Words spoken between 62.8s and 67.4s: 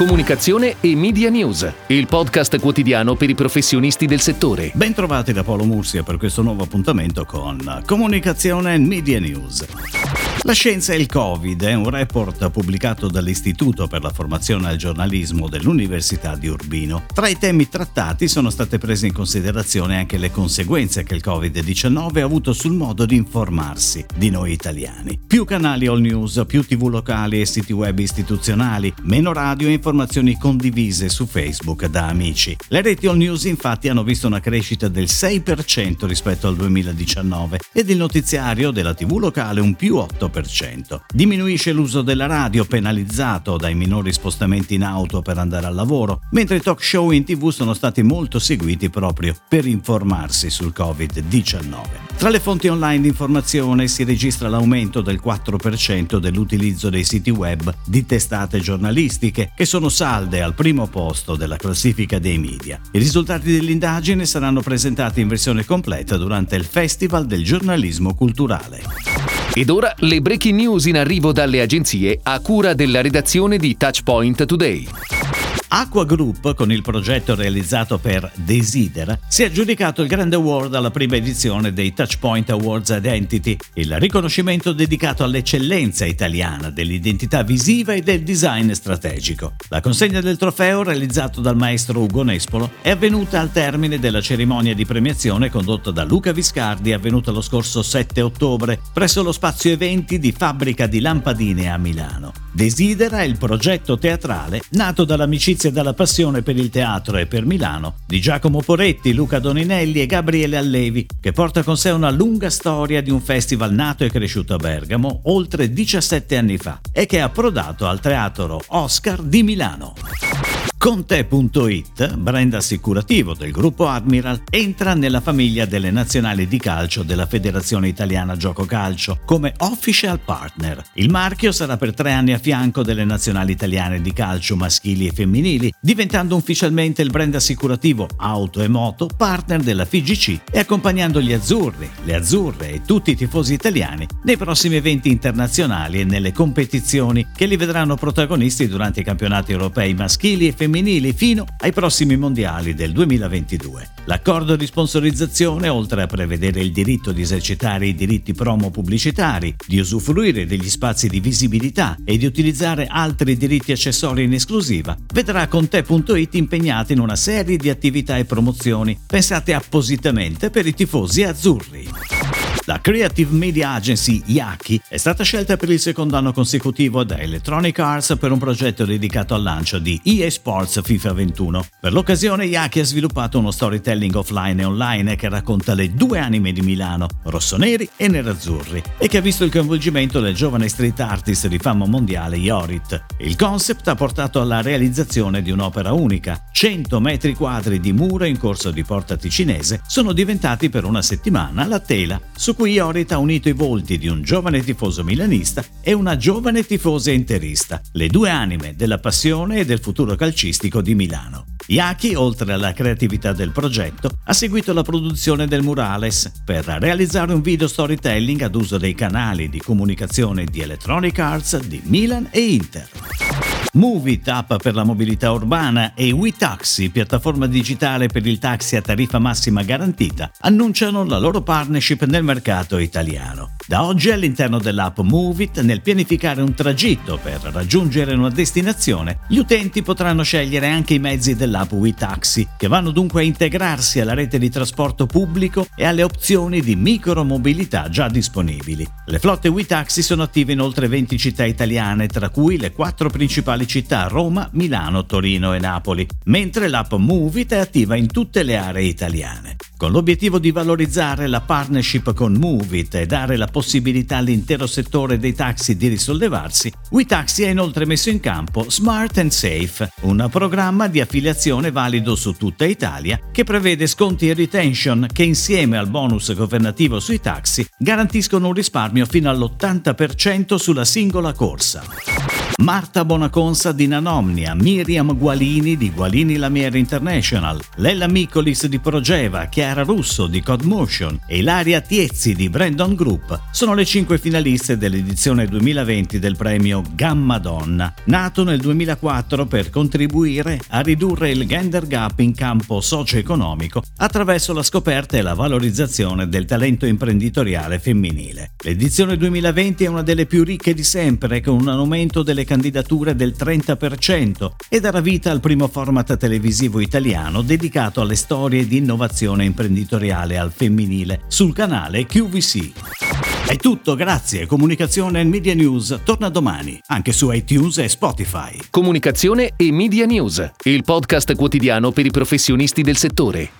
I risultati dell'indagine saranno presentati in versione completa durante il Festival